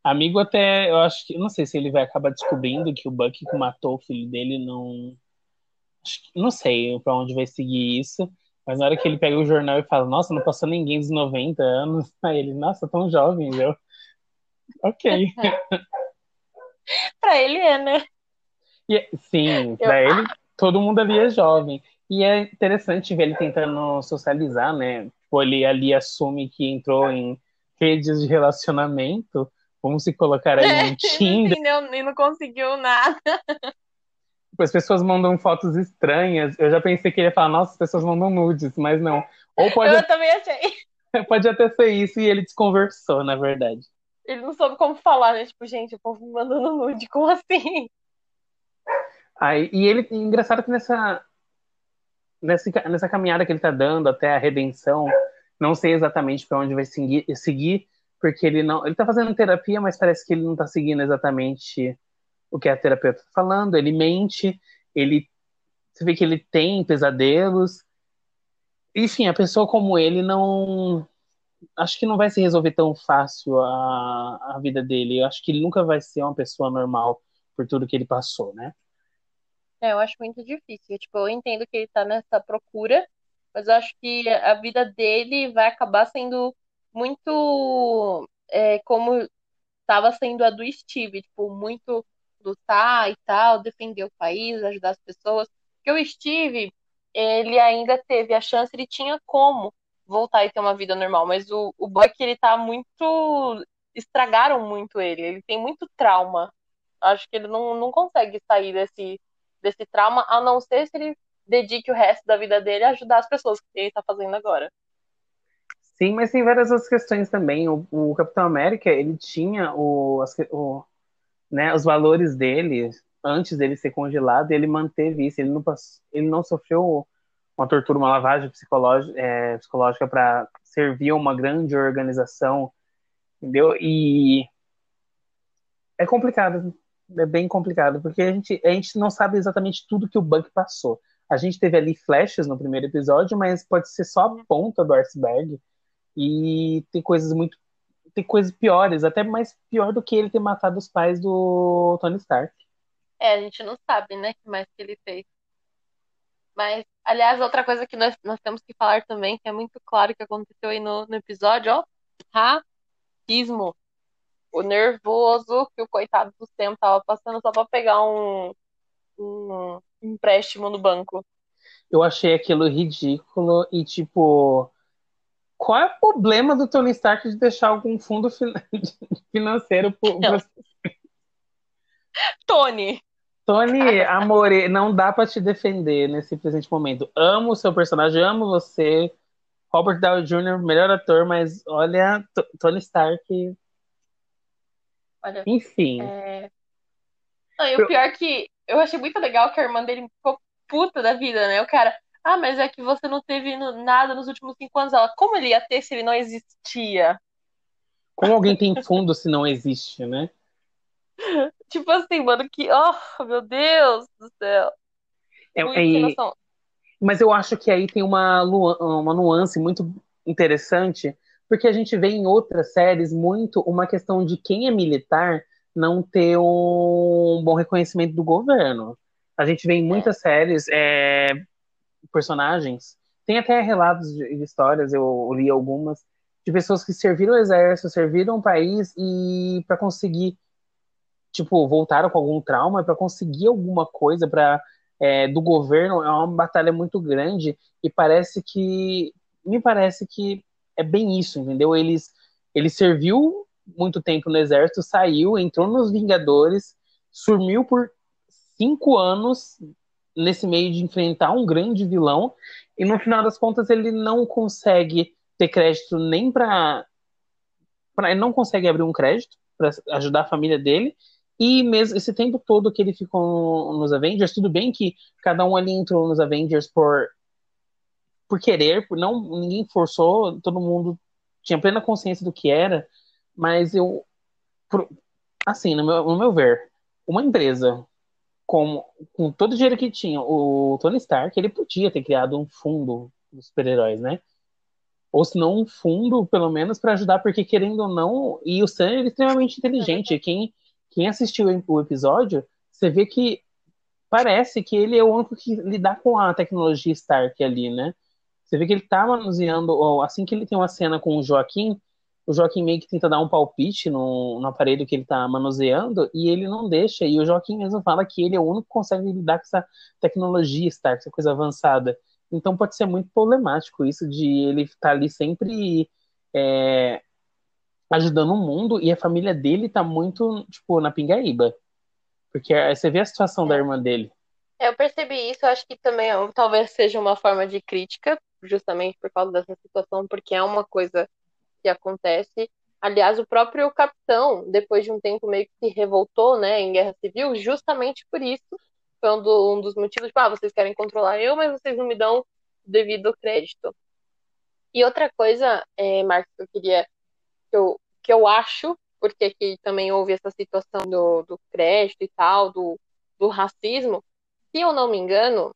[0.08, 1.36] Amigo até, eu acho que.
[1.36, 4.56] Não sei se ele vai acabar descobrindo que o Bucky que matou o filho dele
[4.64, 5.16] não.
[6.34, 8.30] Não sei pra onde vai seguir isso.
[8.64, 11.10] Mas na hora que ele pega o jornal e fala, nossa, não passou ninguém dos
[11.10, 12.12] 90 anos.
[12.24, 13.74] Aí ele, nossa, tão jovem, viu?
[14.82, 15.26] Ok.
[17.20, 18.04] Pra ele é, né?
[18.88, 20.24] E, é- sim, Eu- pra ele,
[20.56, 21.82] todo mundo ali é jovem.
[22.08, 25.10] E é interessante ver ele tentando socializar, né?
[25.22, 27.36] Tipo, ele ali assume que entrou em
[27.80, 29.50] redes de relacionamento.
[29.86, 31.52] Vamos se colocar aí no Não Tinder.
[31.52, 33.20] entendeu e não conseguiu nada.
[34.50, 36.58] Tipo, As pessoas mandam fotos estranhas.
[36.58, 39.22] Eu já pensei que ele ia falar, nossa, as pessoas mandam nudes, mas não.
[39.56, 41.24] Ou pode, Eu também achei.
[41.28, 43.82] pode até ser isso e ele desconversou, na verdade.
[44.24, 45.46] Ele não soube como falar, né?
[45.46, 47.88] Tipo, gente, o povo me mandando nude, como assim?
[49.38, 51.22] Aí, e ele, engraçado que nessa,
[52.42, 55.06] nessa, nessa caminhada que ele tá dando até a redenção,
[55.60, 57.86] não sei exatamente para onde vai seguir, seguir,
[58.20, 58.86] porque ele não.
[58.86, 61.98] Ele tá fazendo terapia, mas parece que ele não tá seguindo exatamente
[62.50, 63.76] o que a terapeuta tá falando.
[63.76, 64.60] Ele mente,
[64.94, 65.28] ele.
[65.92, 67.84] Você vê que ele tem pesadelos.
[68.94, 71.06] Enfim, a pessoa como ele não.
[71.76, 75.20] Acho que não vai se resolver tão fácil a, a vida dele.
[75.20, 77.20] Eu acho que ele nunca vai ser uma pessoa normal
[77.56, 78.74] por tudo que ele passou, né?
[79.80, 80.98] É, eu acho muito difícil.
[80.98, 83.06] Tipo, eu entendo que ele tá nessa procura,
[83.54, 86.54] mas eu acho que a vida dele vai acabar sendo
[86.96, 89.28] muito é, como
[89.82, 92.04] estava sendo a do Steve, tipo, muito
[92.44, 95.48] lutar e tal, defender o país, ajudar as pessoas.
[95.76, 96.72] Porque o Steve,
[97.14, 99.74] ele ainda teve a chance, ele tinha como
[100.06, 103.64] voltar e ter uma vida normal, mas o, o Buck, ele tá muito.
[103.94, 106.52] Estragaram muito ele, ele tem muito trauma.
[107.00, 109.20] Acho que ele não, não consegue sair desse,
[109.62, 113.18] desse trauma, a não ser se ele dedique o resto da vida dele a ajudar
[113.18, 114.70] as pessoas que ele tá fazendo agora.
[115.96, 117.68] Sim, mas tem várias outras questões também.
[117.68, 120.84] O, o Capitão América, ele tinha o, as o-
[121.50, 122.90] né, os valores dele
[123.24, 125.40] antes dele ser congelado, ele manteve isso.
[125.40, 125.64] Ele não,
[126.12, 127.06] ele não sofreu
[127.58, 132.72] uma tortura, uma lavagem psicológica, é, psicológica para servir a uma grande organização,
[133.42, 133.76] entendeu?
[133.80, 134.46] E
[135.98, 136.74] é complicado,
[137.18, 140.50] é bem complicado, porque a gente, a gente não sabe exatamente tudo que o Buck
[140.52, 141.00] passou.
[141.28, 144.94] A gente teve ali flashes no primeiro episódio, mas pode ser só a ponta do
[144.94, 145.58] iceberg.
[146.16, 147.58] E tem coisas muito.
[148.14, 152.16] Tem coisas piores, até mais pior do que ele ter matado os pais do Tony
[152.16, 152.54] Stark.
[153.18, 155.24] É, a gente não sabe, né, o que mais que ele fez.
[156.56, 160.14] Mas, aliás, outra coisa que nós, nós temos que falar também, que é muito claro
[160.14, 161.84] que aconteceu aí no, no episódio, ó,
[163.28, 163.74] racismo.
[164.52, 168.54] o nervoso que o coitado do Sam tava passando só pra pegar um,
[169.18, 171.24] um empréstimo no banco.
[171.90, 174.70] Eu achei aquilo ridículo e, tipo,
[175.56, 178.28] qual é o problema do Tony Stark de deixar algum fundo
[179.32, 180.38] financeiro pro, Não.
[182.46, 183.00] Tony,
[183.46, 187.08] Tony, amor, não dá pra te defender nesse presente momento.
[187.14, 189.12] Amo o seu personagem, amo você.
[189.72, 192.24] Robert Downey Jr., melhor ator, mas olha,
[192.58, 193.56] Tony Stark,
[195.22, 196.00] olha, enfim.
[196.02, 196.50] é...
[197.58, 200.40] Não, e o pior é que eu achei muito legal que a irmã dele ficou
[200.68, 201.62] puta da vida, né?
[201.62, 201.94] O cara,
[202.26, 204.92] ah, mas é que você não teve nada nos últimos cinco anos.
[204.92, 207.16] Ela, como ele ia ter se ele não existia?
[208.16, 210.28] Como alguém tem fundo se não existe, né?
[211.70, 214.72] Tipo assim, mano, que, oh, meu Deus do céu.
[215.54, 216.14] É- é-.
[217.00, 219.94] Mas eu acho que aí tem uma, uma nuance muito
[220.26, 221.16] interessante,
[221.48, 226.02] porque a gente vê em outras séries muito uma questão de quem é militar não
[226.02, 228.98] ter um bom reconhecimento do governo.
[229.36, 231.28] A gente vê em muitas séries é,
[232.12, 236.04] personagens, tem até relatos de, de histórias, eu li algumas,
[236.46, 240.38] de pessoas que serviram o exército, serviram o país e para conseguir,
[241.32, 244.62] tipo, voltaram com algum trauma, para conseguir alguma coisa para
[244.98, 249.12] é, do governo é uma batalha muito grande e parece que
[249.44, 250.42] me parece que
[250.76, 251.76] é bem isso, entendeu?
[251.76, 252.14] Eles
[252.54, 256.74] ele serviu muito tempo no exército, saiu, entrou nos Vingadores,
[257.10, 257.90] sumiu por
[258.56, 259.58] cinco anos
[260.16, 262.34] nesse meio de enfrentar um grande vilão
[262.78, 266.86] e no final das contas ele não consegue ter crédito nem para
[268.04, 270.96] ele não consegue abrir um crédito para ajudar a família dele
[271.38, 275.54] e mesmo esse tempo todo que ele ficou nos Avengers, tudo bem que cada um
[275.54, 277.08] ali entrou nos Avengers por
[278.28, 280.98] por querer, por não ninguém forçou, todo mundo
[281.42, 282.88] tinha plena consciência do que era,
[283.36, 284.04] mas eu
[284.68, 284.88] por,
[285.46, 286.72] assim, no meu, no meu ver,
[287.06, 287.86] uma empresa
[288.46, 292.46] com, com todo o dinheiro que tinha, o Tony Stark, ele podia ter criado um
[292.46, 294.20] fundo dos super-heróis, né?
[295.10, 298.68] Ou se não um fundo, pelo menos, para ajudar, porque querendo ou não, e o
[298.68, 300.18] Sam é extremamente inteligente.
[300.18, 300.52] Quem,
[300.90, 303.40] quem assistiu o episódio, você vê que
[304.08, 307.94] parece que ele é o único que lidar com a tecnologia Stark ali, né?
[308.44, 311.80] Você vê que ele tá manuseando, assim que ele tem uma cena com o Joaquim,
[312.26, 316.10] o Joaquim meio que tenta dar um palpite no, no aparelho que ele tá manuseando
[316.12, 317.04] e ele não deixa.
[317.04, 319.64] E o Joaquim mesmo fala que ele é o único que consegue lidar com essa
[320.00, 321.96] tecnologia Stark, essa coisa avançada.
[322.30, 325.88] Então pode ser muito problemático isso de ele estar tá ali sempre
[326.34, 327.00] é,
[327.92, 331.54] ajudando o mundo e a família dele tá muito, tipo, na pingaíba.
[332.32, 333.50] Porque você vê a situação É.
[333.50, 334.10] da irmã dele.
[334.58, 338.98] Eu percebi isso, eu acho que também ó, talvez seja uma forma de crítica, justamente
[339.00, 341.08] por causa dessa situação, porque é uma coisa
[341.66, 342.48] que acontece.
[342.80, 346.94] Aliás, o próprio capitão, depois de um tempo meio que se revoltou, né, em guerra
[347.00, 348.44] civil, justamente por isso.
[349.00, 351.86] Foi um, do- um dos motivos, tipo, ah, vocês querem controlar eu, mas vocês não
[351.86, 352.24] me dão
[352.64, 353.74] devido crédito.
[354.72, 356.84] E outra coisa, é, Marcos, que eu queria,
[357.50, 362.08] que eu, que eu acho, porque aqui também houve essa situação do, do crédito e
[362.16, 362.78] tal, do,
[363.18, 364.04] do racismo,
[364.52, 365.54] se eu não me engano,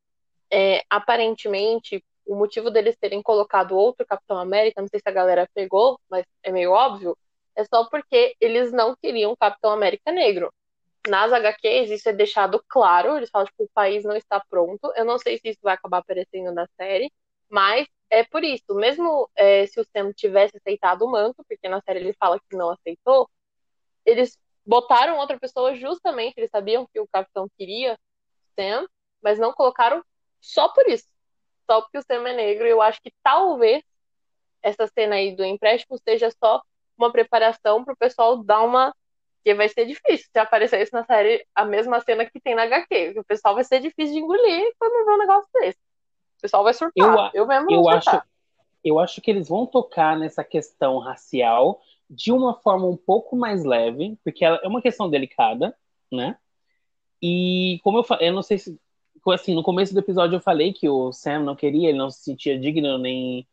[0.50, 5.48] é, aparentemente, o motivo deles terem colocado outro Capitão América, não sei se a galera
[5.52, 7.18] pegou, mas é meio óbvio,
[7.56, 10.52] é só porque eles não queriam Capitão América negro.
[11.08, 14.92] Nas HQs, isso é deixado claro, eles falam que tipo, o país não está pronto.
[14.94, 17.10] Eu não sei se isso vai acabar aparecendo na série,
[17.48, 18.74] mas é por isso.
[18.74, 22.56] Mesmo é, se o Sam tivesse aceitado o manto, porque na série ele fala que
[22.56, 23.28] não aceitou,
[24.06, 27.98] eles botaram outra pessoa justamente, eles sabiam que o Capitão queria
[28.54, 28.86] Sam,
[29.22, 30.04] mas não colocaram
[30.40, 31.08] só por isso.
[31.70, 32.66] Só porque o Sam é negro.
[32.66, 33.84] E eu acho que talvez
[34.60, 36.60] essa cena aí do empréstimo seja só
[36.98, 38.92] uma preparação pro pessoal dar uma.
[39.36, 42.64] Porque vai ser difícil se aparecer isso na série, a mesma cena que tem na
[42.64, 43.14] HQ.
[43.20, 45.78] O pessoal vai ser difícil de engolir quando ver um negócio desse.
[46.38, 47.30] O pessoal vai surtar.
[47.32, 48.28] Eu Eu, mesmo Eu acho, surtar.
[48.84, 51.80] eu acho que eles vão tocar nessa questão racial
[52.10, 55.74] de uma forma um pouco mais leve, porque ela é uma questão delicada,
[56.10, 56.36] né?
[57.22, 58.78] E como eu falei, eu não sei se.
[59.26, 62.22] Assim, no começo do episódio eu falei que o Sam não queria, ele não se
[62.22, 63.46] sentia digno, nem.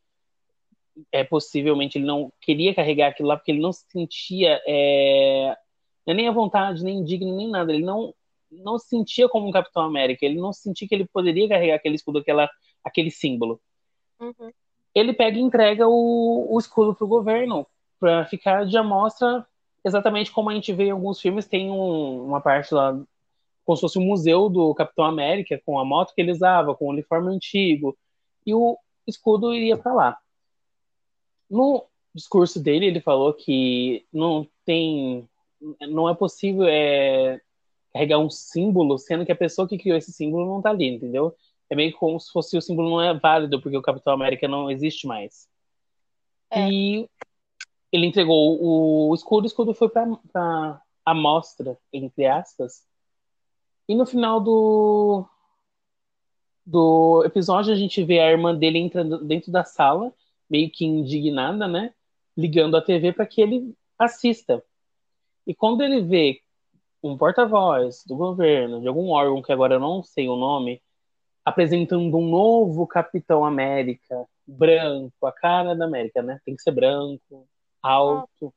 [1.11, 4.59] É, possivelmente ele não queria carregar aquilo lá, porque ele não se sentia.
[4.65, 5.55] É,
[6.07, 7.71] é nem à vontade, nem digno, nem nada.
[7.73, 8.13] Ele não,
[8.51, 11.95] não se sentia como um Capitão América, ele não sentia que ele poderia carregar aquele
[11.95, 12.49] escudo, aquela,
[12.83, 13.59] aquele símbolo
[14.19, 14.49] Uhum.
[14.95, 17.67] ele pega e entrega o, o escudo pro governo
[17.99, 19.45] para ficar de amostra
[19.85, 22.99] exatamente como a gente vê em alguns filmes tem um- uma parte lá
[23.67, 26.85] como se fosse um museu do Capitão América com a moto que ele usava com
[26.85, 27.95] o uniforme antigo
[28.45, 30.17] e o escudo iria para lá
[31.49, 35.29] no discurso dele ele falou que não tem
[35.81, 37.41] não é possível é,
[37.97, 41.35] carregar um símbolo, sendo que a pessoa que criou esse símbolo não tá ali, entendeu?
[41.69, 44.69] É meio como se fosse o símbolo não é válido, porque o Capitão América não
[44.69, 45.47] existe mais.
[46.49, 46.69] É.
[46.69, 47.09] E
[47.91, 52.85] ele entregou o escudo, o escudo foi pra, pra amostra, entre aspas.
[53.87, 55.25] E no final do,
[56.65, 60.13] do episódio, a gente vê a irmã dele entrando dentro da sala,
[60.49, 61.93] meio que indignada, né?
[62.35, 64.63] Ligando a TV para que ele assista.
[65.45, 66.41] E quando ele vê
[67.01, 70.81] um porta-voz do governo, de algum órgão que agora eu não sei o nome,
[71.45, 76.41] apresentando um novo Capitão América, branco, a cara da América, né?
[76.43, 77.47] Tem que ser branco,
[77.81, 78.53] alto,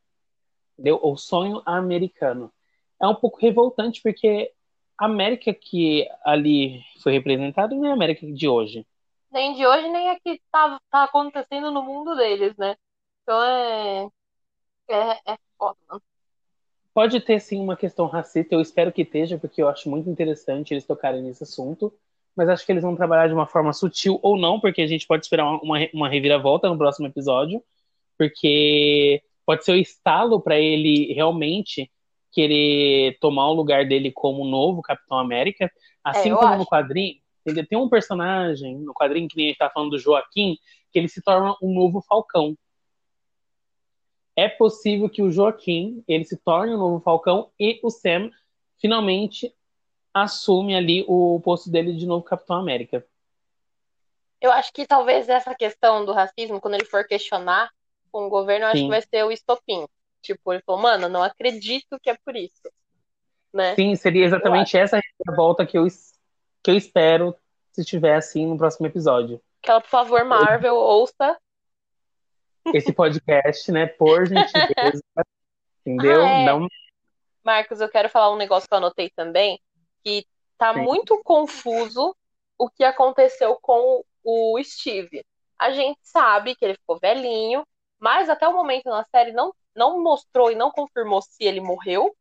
[0.75, 0.99] entendeu?
[1.01, 2.53] O sonho americano.
[3.01, 4.53] É um pouco revoltante porque
[5.01, 8.87] a América que ali foi representada não é a América de hoje.
[9.33, 12.77] Nem de hoje, nem a que tá, tá acontecendo no mundo deles, né?
[13.23, 14.09] Então é.
[14.91, 16.03] É, é foda.
[16.93, 20.75] Pode ter sim uma questão racista, eu espero que esteja, porque eu acho muito interessante
[20.75, 21.91] eles tocarem nesse assunto.
[22.37, 25.07] Mas acho que eles vão trabalhar de uma forma sutil ou não, porque a gente
[25.07, 27.63] pode esperar uma, uma reviravolta no próximo episódio.
[28.19, 31.91] Porque pode ser o estalo para ele realmente
[32.33, 35.71] querer tomar o lugar dele como novo Capitão América.
[36.03, 36.59] Assim é, como acho.
[36.59, 37.21] no quadrinho,
[37.69, 40.57] tem um personagem no quadrinho que a gente tá falando do Joaquim,
[40.93, 42.57] que ele se torna um novo Falcão
[44.41, 48.31] é possível que o Joaquim ele se torne o novo Falcão e o Sam
[48.79, 49.55] finalmente
[50.15, 53.07] assume ali o posto dele de novo Capitão América.
[54.41, 57.71] Eu acho que talvez essa questão do racismo, quando ele for questionar
[58.11, 59.87] com o governo, eu acho que vai ser o estopim.
[60.23, 62.71] Tipo, ele falou, mano, não acredito que é por isso.
[63.53, 63.75] Né?
[63.75, 65.01] Sim, seria exatamente essa
[65.35, 65.87] volta que eu,
[66.63, 67.35] que eu espero
[67.73, 69.41] se estiver assim no próximo episódio.
[69.63, 71.39] Aquela, por favor, Marvel, ouça
[72.75, 73.87] esse podcast, né?
[73.87, 75.03] Por gentileza.
[75.81, 76.23] entendeu?
[76.23, 76.47] Ah, é.
[76.47, 76.67] Não...
[77.45, 79.61] Marcos, eu quero falar um negócio que eu anotei também,
[80.05, 80.27] que
[80.59, 80.83] tá Sim.
[80.83, 82.15] muito confuso
[82.59, 85.25] o que aconteceu com o Steve.
[85.59, 87.67] A gente sabe que ele ficou velhinho,
[87.99, 92.15] mas até o momento na série não, não mostrou e não confirmou se ele morreu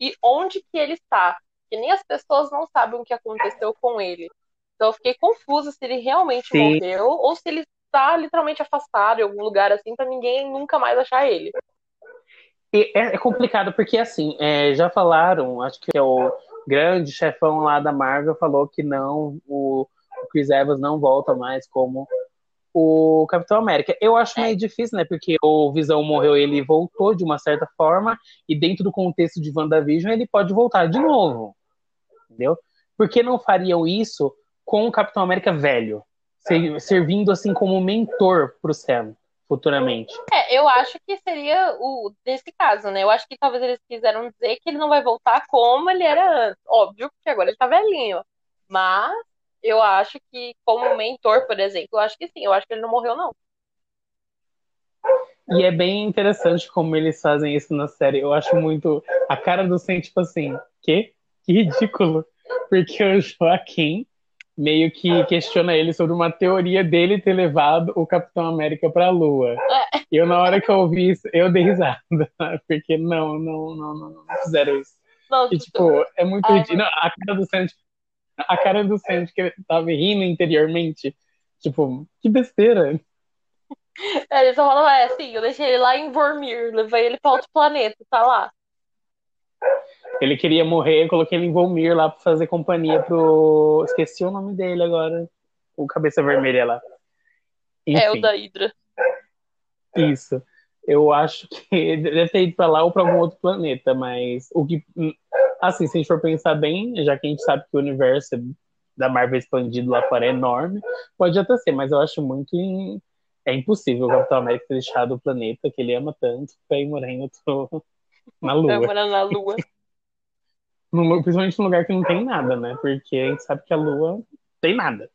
[0.00, 1.36] e onde que ele está.
[1.68, 4.28] Que nem as pessoas não sabem o que aconteceu com ele.
[4.74, 6.74] Então eu fiquei confusa se ele realmente Sim.
[6.74, 10.98] morreu ou se ele tá literalmente afastado em algum lugar assim para ninguém nunca mais
[10.98, 11.50] achar ele.
[12.72, 16.30] E é, é complicado porque assim, é, já falaram, acho que é o
[16.66, 19.88] grande chefão lá da Marvel falou que não, o,
[20.22, 22.06] o Chris Evans não volta mais como
[22.78, 23.96] o Capitão América.
[24.02, 25.04] Eu acho meio difícil, né?
[25.06, 29.50] Porque o Visão morreu, ele voltou de uma certa forma, e dentro do contexto de
[29.54, 31.56] WandaVision, ele pode voltar de novo.
[32.28, 32.58] Entendeu?
[32.94, 34.30] Por que não fariam isso
[34.62, 36.02] com o Capitão América velho?
[36.78, 39.16] servindo assim como mentor para o Sam
[39.48, 40.14] futuramente.
[40.32, 43.02] É, eu acho que seria o desse caso, né?
[43.02, 46.48] Eu acho que talvez eles quiseram dizer que ele não vai voltar como ele era
[46.48, 46.62] antes.
[46.68, 48.22] Óbvio que agora ele tá velhinho.
[48.68, 49.12] Mas
[49.66, 52.82] eu acho que como mentor, por exemplo, eu acho que sim, eu acho que ele
[52.82, 53.34] não morreu não.
[55.48, 58.18] E é bem interessante como eles fazem isso na série.
[58.18, 61.12] Eu acho muito a cara do Sam, tipo assim, que?
[61.44, 62.24] Que ridículo.
[62.68, 64.06] Porque o Joaquim
[64.56, 69.10] meio que questiona ele sobre uma teoria dele ter levado o Capitão América para a
[69.10, 69.52] Lua.
[69.52, 70.00] É.
[70.10, 72.00] Eu, na hora que eu ouvi isso, eu dei risada,
[72.66, 74.92] porque não, não, não, não, fizeram isso.
[75.30, 76.82] Nossa, e, tipo, é muito ridículo.
[76.82, 77.72] A cara do Sandy,
[78.36, 81.16] a cara do Sandy que tava rindo interiormente,
[81.60, 83.00] tipo, que besteira.
[84.30, 87.32] É, ele só falou, é assim, eu deixei ele lá em Vormir, levei ele para
[87.32, 88.52] outro planeta, tá lá.
[90.20, 93.82] Ele queria morrer, coloquei ele em Volmir lá pra fazer companhia pro.
[93.84, 95.28] Esqueci o nome dele agora.
[95.76, 96.80] O cabeça vermelha lá.
[97.86, 98.02] Enfim.
[98.02, 98.72] É o da Hydra.
[99.96, 100.42] Isso.
[100.86, 104.48] Eu acho que ele deve ter ido pra lá ou pra algum outro planeta, mas
[104.54, 104.84] o que.
[105.66, 108.36] Assim, se a gente for pensar bem, já que a gente sabe que o universo
[108.96, 110.80] da Marvel expandido lá fora é enorme,
[111.18, 112.54] pode até ser, mas eu acho muito.
[112.56, 113.00] In...
[113.44, 116.86] É impossível o Capitão América ter deixado o planeta que ele ama tanto pra ir
[116.86, 117.84] morar em outro.
[118.42, 118.66] na Lua.
[118.66, 119.54] Pra morar na Lua.
[120.92, 122.76] no, principalmente num lugar que não tem nada, né?
[122.80, 124.20] Porque a gente sabe que a Lua
[124.60, 125.08] tem nada.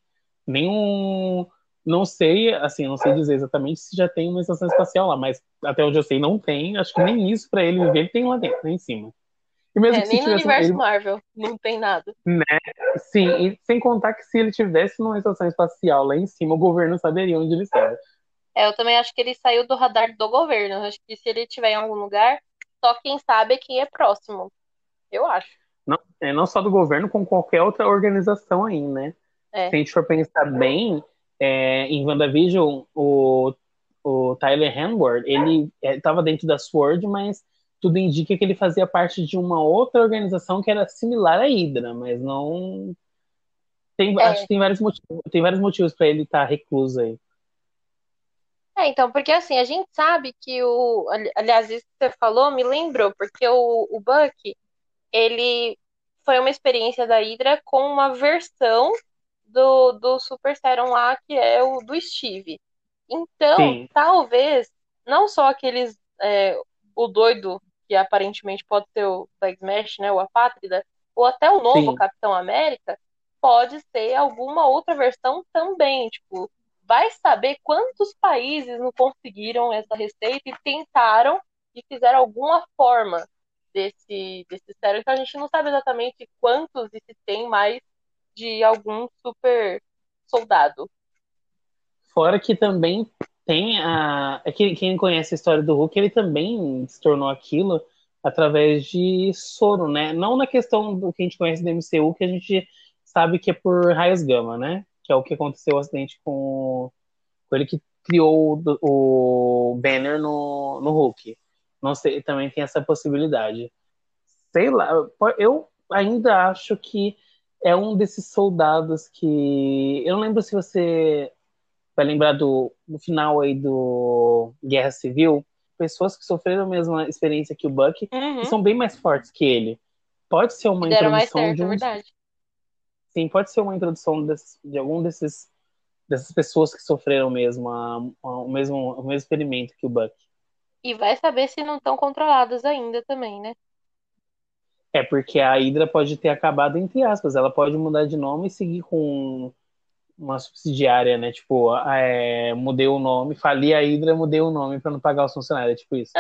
[0.48, 1.46] Nenhum.
[1.86, 5.42] Não sei, assim, não sei dizer exatamente se já tem uma estação espacial lá, mas
[5.66, 6.78] até onde eu sei não tem.
[6.78, 9.12] Acho que nem isso para ele viver ele tem lá dentro, lá em cima.
[9.76, 10.78] E mesmo é, que nem no universo ele...
[10.78, 12.14] Marvel, não tem nada.
[12.26, 12.44] Né?
[12.98, 16.58] Sim, e sem contar que se ele tivesse numa estação espacial lá em cima, o
[16.58, 17.96] governo saberia onde ele estava.
[18.56, 20.84] É, eu também acho que ele saiu do radar do governo.
[20.86, 22.40] acho que se ele estiver em algum lugar,
[22.84, 24.52] só quem sabe é quem é próximo.
[25.10, 25.50] Eu acho.
[25.88, 29.14] Não, é, não só do governo, com qualquer outra organização aí, né?
[29.54, 29.70] É.
[29.70, 31.04] Se a gente for pensar bem,
[31.40, 33.54] é, em WandaVision, o,
[34.04, 37.44] o Tyler Hayward, ele estava é, dentro da SWORD, mas
[37.82, 41.94] tudo indica que ele fazia parte de uma outra organização que era similar à Hydra,
[41.94, 42.96] mas não.
[43.98, 44.24] Tem, É.
[44.26, 47.18] Acho que tem vários motivos, tem vários motivos para ele estar recluso aí.
[48.78, 51.10] É, então, porque assim, a gente sabe que o.
[51.10, 54.56] ali- Aliás, isso que você falou me lembrou, porque o, o Bucky,
[55.12, 55.78] ele
[56.26, 58.92] foi uma experiência da Hydra com uma versão
[59.46, 62.60] do, do Super Serum lá, que é o do Steve.
[63.10, 63.88] Então, Sim.
[63.94, 64.70] talvez,
[65.06, 65.98] não só aqueles.
[66.22, 66.60] é,
[66.96, 70.10] o doido, que aparentemente pode ser o Flag Smash, né?
[70.14, 70.82] O Apátrida,
[71.14, 71.96] ou até o novo Sim.
[71.96, 72.98] Capitão América,
[73.42, 76.08] pode ser alguma outra versão também.
[76.08, 76.50] Tipo,
[76.84, 81.38] vai saber quantos países não conseguiram essa receita e tentaram
[81.76, 83.28] e fizeram alguma forma
[83.74, 85.00] desse, desse sérum.
[85.00, 87.82] Então a gente não sabe exatamente quantos e se tem mais
[88.34, 89.84] de algum super
[90.28, 90.90] soldado.
[92.14, 93.06] Fora que também
[93.46, 94.42] tem a.
[94.46, 97.82] É que quem conhece a história do Hulk, ele também se tornou aquilo
[98.24, 100.14] através de soro, né?
[100.14, 102.68] Não na questão do que a gente conhece do MCU, que a gente
[103.04, 104.86] sabe que é por raios gama, né?
[105.04, 106.92] Que é o que aconteceu o acidente com,
[107.50, 111.38] com ele que criou o, o Banner no, no Hulk.
[111.82, 113.72] Não sei, também tem essa possibilidade.
[114.54, 114.92] Sei lá,
[115.38, 117.18] eu ainda acho que
[117.64, 120.04] é um desses soldados que.
[120.06, 121.32] Eu não lembro se você
[122.02, 125.46] vai lembrar do, do final aí do Guerra Civil,
[125.78, 128.42] pessoas que sofreram a mesma experiência que o Buck Uhum.
[128.42, 129.80] e são bem mais fortes que ele.
[130.30, 131.70] Pode ser uma deram introdução certo, de é um.
[131.70, 132.14] verdade.
[133.12, 135.50] Sim, pode ser uma introdução desse- de algum desses
[136.08, 140.14] dessas pessoas que sofreram mesmo a- a- o mesmo o mesmo experimento que o Buck.
[140.84, 143.54] E vai saber se não estão controladas ainda também, né?
[144.94, 148.50] É porque a Hydra pode ter acabado entre aspas, ela pode mudar de nome e
[148.50, 149.54] seguir com
[150.18, 151.32] uma subsidiária, né?
[151.32, 155.34] Tipo, é, mudei o nome, fali a Hydra, mudei o nome pra não pagar os
[155.34, 156.14] funcionários, é tipo isso.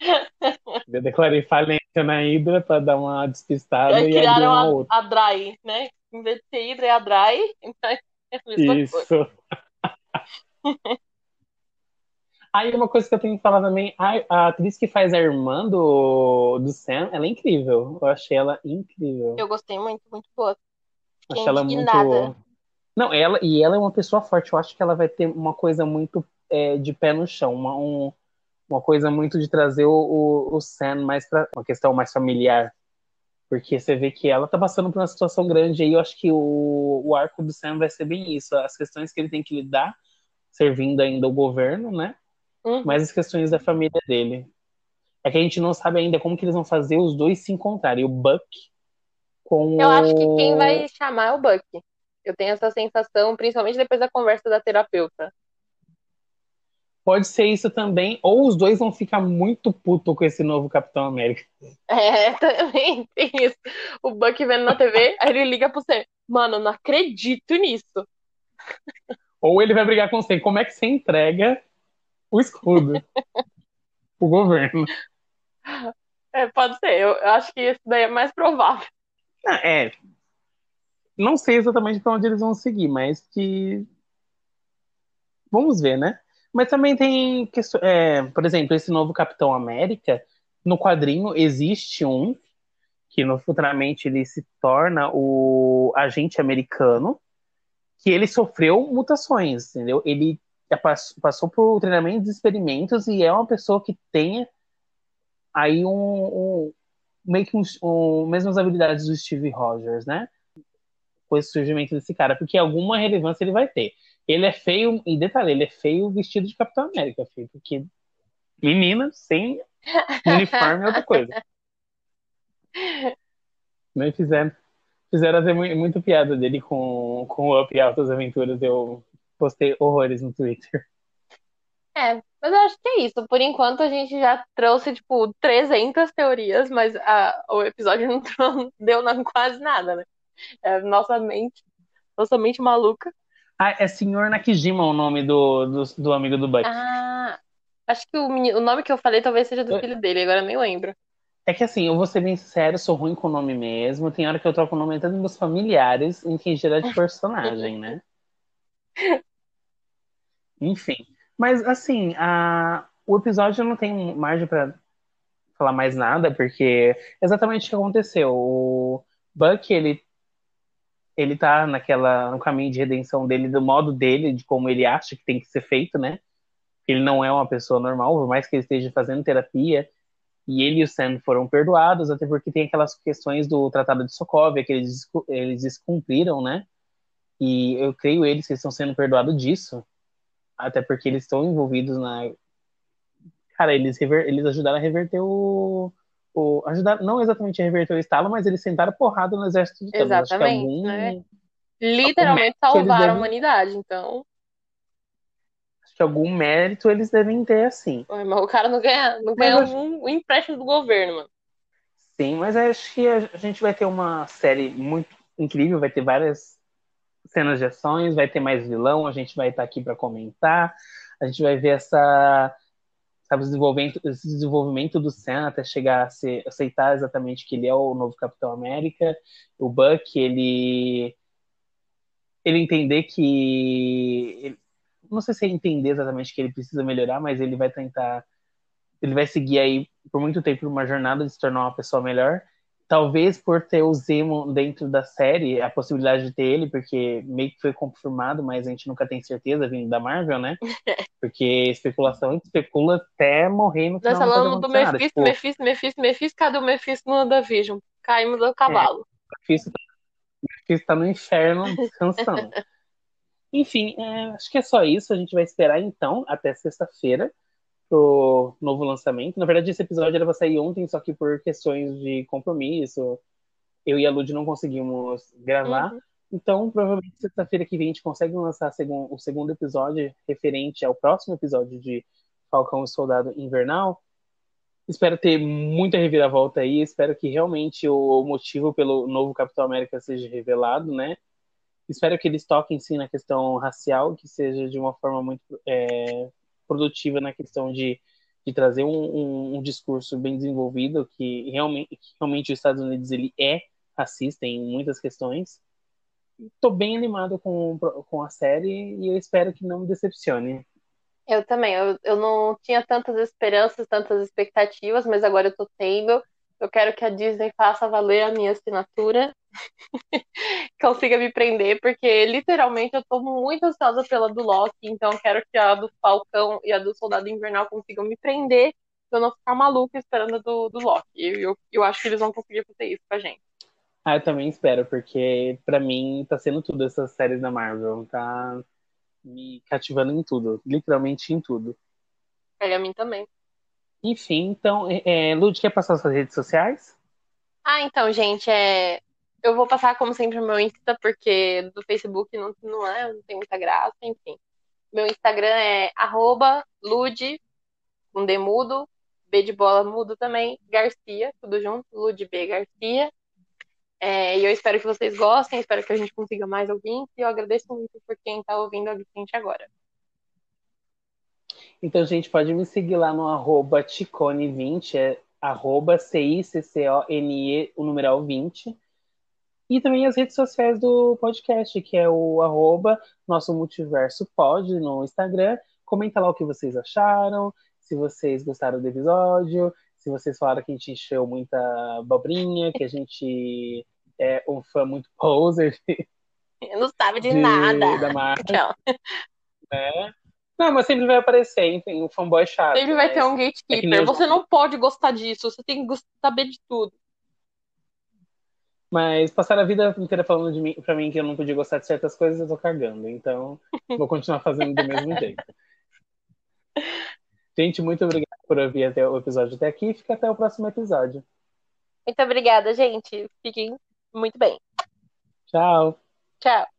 [0.86, 4.64] Eu declarei falência na Hydra pra dar uma despistada Aí e abrir criaram uma a,
[4.68, 4.96] outra.
[4.96, 5.88] a Dry, né?
[6.12, 7.54] Em vez de ser Hydra, é a Dry.
[7.62, 7.98] Então é
[8.36, 8.80] a mesma coisa.
[8.80, 9.26] Isso.
[12.52, 15.18] Aí uma coisa que eu tenho que falar também, a, a atriz que faz a
[15.18, 17.98] irmã do, do Sam, ela é incrível.
[18.00, 19.36] Eu achei ela incrível.
[19.38, 20.56] Eu gostei muito, muito boa.
[21.30, 22.34] Achei ela muito.
[22.96, 24.52] Não, ela e ela é uma pessoa forte.
[24.52, 27.76] Eu acho que ela vai ter uma coisa muito é, de pé no chão, uma,
[27.76, 28.12] um-
[28.68, 32.72] uma coisa muito de trazer o, o, o Sam mais para uma questão mais familiar.
[33.48, 35.92] Porque você vê que ela tá passando por uma situação grande aí.
[35.92, 38.54] Eu acho que o, o arco do Sam vai ser bem isso.
[38.56, 39.94] As questões que ele tem que lidar,
[40.50, 42.14] servindo ainda o governo, né?
[42.64, 42.82] Uhum.
[42.84, 44.46] Mas as questões da família dele.
[45.24, 47.52] É que a gente não sabe ainda como que eles vão fazer os dois se
[47.52, 48.04] encontrarem.
[48.04, 48.44] O Buck
[49.48, 51.64] com Eu acho que quem vai chamar é o Buck.
[52.22, 55.32] Eu tenho essa sensação, principalmente depois da conversa da terapeuta.
[57.02, 61.06] Pode ser isso também, ou os dois vão ficar muito puto com esse novo Capitão
[61.06, 61.42] América.
[61.88, 63.56] É, também tem isso.
[64.02, 66.04] O Buck vendo na TV, aí ele liga pro você.
[66.28, 68.06] Mano, não acredito nisso.
[69.40, 70.38] Ou ele vai brigar com você.
[70.38, 71.62] Como é que você entrega
[72.30, 73.02] o escudo
[74.20, 74.84] o governo?
[76.34, 77.00] É, pode ser.
[77.00, 78.86] Eu, acho que esse daí é mais provável.
[79.46, 79.92] Ah, é.
[81.18, 83.86] Não sei exatamente para onde eles vão seguir, mas que.
[85.50, 86.18] Vamos ver, né?
[86.52, 87.50] Mas também tem.
[87.82, 90.22] é, por exemplo, esse novo Capitão América,
[90.64, 92.34] no quadrinho existe um
[93.10, 97.20] que no, futuramente ele se torna o agente americano,
[97.98, 100.02] que ele sofreu mutações, entendeu?
[100.04, 100.40] Ele
[100.82, 104.46] pass- passou por treinamentos e experimentos e é uma pessoa que tem
[105.52, 106.72] aí um, um-
[107.28, 110.28] meio que um, um, mesmas habilidades do Steve Rogers, né?
[111.28, 113.92] Com esse surgimento desse cara, porque alguma relevância ele vai ter.
[114.26, 117.84] Ele é feio, e detalhe, ele é feio vestido de Capitão América, filho, porque
[118.62, 119.60] menina sem
[120.26, 121.42] uniforme é outra coisa.
[123.94, 124.52] Não fizeram,
[125.10, 128.62] fizeram até mu- muito piada dele com, com o Up e Altas Aventuras.
[128.62, 129.04] Eu
[129.38, 130.86] postei horrores no Twitter.
[131.98, 133.26] É, mas eu acho que é isso.
[133.28, 138.72] Por enquanto a gente já trouxe, tipo, 300 teorias, mas a- o episódio não trou-
[138.78, 140.04] deu na- quase nada, né?
[140.62, 141.62] É, nossa mente,
[142.16, 143.12] nossa mente maluca.
[143.58, 146.64] Ah, é Senhor Nakijima o nome do, do, do amigo do Buck.
[146.64, 147.38] Ah,
[147.88, 149.80] acho que o, o nome que eu falei talvez seja do É.
[149.80, 150.94] filho dele, agora eu nem lembro.
[151.44, 154.10] É que assim, eu vou ser bem sincero, eu sou ruim com o nome mesmo.
[154.12, 156.92] Tem hora que eu troco o nome até dos meus familiares em quem gerar de
[156.94, 158.00] personagem, né?
[160.60, 161.04] Enfim.
[161.38, 162.86] Mas assim, a...
[163.06, 164.74] o episódio não tem margem pra
[165.56, 168.34] falar mais nada, porque exatamente o que aconteceu.
[168.34, 170.02] O Buck, ele,
[171.16, 175.16] ele tá naquela, no caminho de redenção dele, do modo dele, de como ele acha
[175.16, 176.18] que tem que ser feito, né?
[176.86, 179.88] Ele não é uma pessoa normal, por mais que ele esteja fazendo terapia.
[180.46, 184.14] E ele e o Sam foram perdoados, até porque tem aquelas questões do Tratado de
[184.14, 186.66] Sokovia que eles, eles descumpriram, né?
[187.38, 189.84] E eu creio eles que estão sendo perdoados disso.
[190.58, 192.30] Até porque eles estão envolvidos na.
[193.56, 194.26] Cara, eles, rever...
[194.26, 195.92] eles ajudaram a reverter o.
[196.34, 196.62] o...
[196.66, 200.06] Ajudaram, não exatamente a reverter o Estado, mas eles sentaram porrada no exército de Thanos.
[200.06, 200.64] Exatamente.
[200.64, 200.82] Algum...
[200.82, 201.24] Né?
[201.80, 203.08] Literalmente salvaram devem...
[203.08, 204.26] a humanidade, então.
[205.84, 208.04] Acho que algum mérito eles devem ter, assim.
[208.08, 211.30] Mas o cara não ganha, não ganha um empréstimo do governo, mano.
[212.20, 216.57] Sim, mas acho que a gente vai ter uma série muito incrível, vai ter várias
[217.28, 220.74] cenas de ações, vai ter mais vilão, a gente vai estar aqui para comentar,
[221.20, 222.54] a gente vai ver essa
[223.28, 227.74] sabe, desenvolvimento, esse desenvolvimento do Sam até chegar a ser, aceitar exatamente que ele é
[227.74, 229.16] o novo Capitão América,
[229.58, 231.14] o Buck, ele
[232.44, 234.58] ele entender que ele,
[235.10, 238.24] não sei se é entender exatamente que ele precisa melhorar, mas ele vai tentar
[239.02, 242.42] ele vai seguir aí por muito tempo uma jornada de se tornar uma pessoa melhor
[242.88, 247.50] talvez por ter o Zemo dentro da série, a possibilidade de ter ele, porque meio
[247.50, 250.56] que foi confirmado, mas a gente nunca tem certeza vindo da Marvel, né?
[251.20, 254.14] Porque especulação especula até morrer no final.
[254.14, 255.20] Nós falando do Mephisto, tipo...
[255.20, 257.78] Mephisto, Mephisto, Mephisto, cadê o Mephisto no WandaVision?
[258.02, 259.00] Caímos do cavalo.
[259.00, 259.72] É, Mephisto,
[260.42, 262.50] Mephisto tá no inferno descansando.
[263.52, 265.12] Enfim, é, acho que é só isso.
[265.12, 267.32] A gente vai esperar então até sexta-feira
[267.88, 269.38] pro novo lançamento.
[269.38, 273.18] Na verdade, esse episódio era pra sair ontem, só que por questões de compromisso,
[273.84, 275.92] eu e a Lud não conseguimos gravar.
[275.92, 276.00] Uhum.
[276.30, 278.70] Então, provavelmente sexta-feira que vem a gente consegue lançar
[279.10, 282.04] o segundo episódio referente ao próximo episódio de
[282.50, 284.02] Falcão e Soldado Invernal.
[284.86, 286.82] Espero ter muita reviravolta aí.
[286.82, 291.16] Espero que realmente o motivo pelo novo Capitão América seja revelado, né?
[291.88, 296.30] Espero que eles toquem sim na questão racial, que seja de uma forma muito é,
[296.68, 298.00] produtiva na questão de,
[298.46, 303.10] de trazer um, um, um discurso bem desenvolvido, que realmente, que realmente os Estados Unidos
[303.10, 303.62] ele é
[303.96, 305.60] racista em muitas questões.
[306.38, 310.64] Estou bem animado com, com a série e eu espero que não me decepcione.
[311.26, 311.74] Eu também.
[311.74, 316.22] Eu, eu não tinha tantas esperanças, tantas expectativas, mas agora eu tô tendo.
[316.60, 319.32] Eu quero que a Disney faça valer a minha assinatura,
[320.80, 325.42] consiga me prender, porque literalmente eu tô muito ansiosa pela do Loki, então eu quero
[325.52, 328.72] que a do Falcão e a do Soldado Invernal consigam me prender,
[329.10, 331.06] pra eu não ficar maluca esperando a do, do Loki.
[331.16, 333.40] Eu, eu, eu acho que eles vão conseguir fazer isso com a gente.
[334.04, 338.06] Ah, eu também espero, porque para mim tá sendo tudo essas séries da Marvel.
[338.10, 338.62] Tá
[339.22, 341.76] me cativando em tudo, literalmente em tudo.
[342.60, 343.26] É, a mim também.
[344.02, 346.96] Enfim, então, é, é, Lud, quer passar suas redes sociais?
[347.64, 349.00] Ah, então, gente, é...
[349.42, 353.36] eu vou passar, como sempre, meu Insta, porque do Facebook não, não, é, não tem
[353.36, 354.36] muita graça, enfim.
[354.92, 357.40] Meu Instagram é arroba Lud,
[358.12, 358.88] com D mudo,
[359.28, 363.12] B de bola mudo também, Garcia, tudo junto, Lud B Garcia.
[364.00, 367.20] É, e eu espero que vocês gostem, espero que a gente consiga mais ouvintes, e
[367.20, 369.68] eu agradeço muito por quem está ouvindo a gente agora.
[371.82, 378.76] Então, gente, pode me seguir lá no arroba Ticone20, é arroba C-I-C-C-O-N-E, o numeral 20.
[379.68, 385.04] E também as redes sociais do podcast, que é o arroba nosso multiverso pod no
[385.04, 385.58] Instagram.
[385.84, 390.72] Comenta lá o que vocês acharam, se vocês gostaram do episódio, se vocês falaram que
[390.72, 391.58] a gente encheu muita
[391.98, 393.86] abobrinha, que a gente
[394.18, 395.78] é um fã muito poser.
[396.60, 397.98] Eu não sabe de, de nada.
[397.98, 398.76] Da marca.
[399.70, 400.10] É.
[400.58, 402.78] Não, mas sempre vai aparecer, enfim, um fanboy chato.
[402.78, 404.00] Sempre vai ter um gatekeeper.
[404.00, 406.90] É você não pode gostar disso, você tem que saber de tudo.
[408.90, 411.78] Mas passar a vida inteira falando de mim, pra mim que eu não podia gostar
[411.78, 413.08] de certas coisas, eu tô cagando.
[413.08, 415.44] Então, vou continuar fazendo do mesmo jeito.
[417.58, 419.92] Gente, muito obrigado por ouvir até o episódio até aqui.
[419.92, 421.22] Fica até o próximo episódio.
[422.06, 423.28] Muito obrigada, gente.
[423.42, 423.76] Fiquem
[424.14, 424.58] muito bem.
[425.46, 426.00] Tchau.
[426.40, 426.77] Tchau.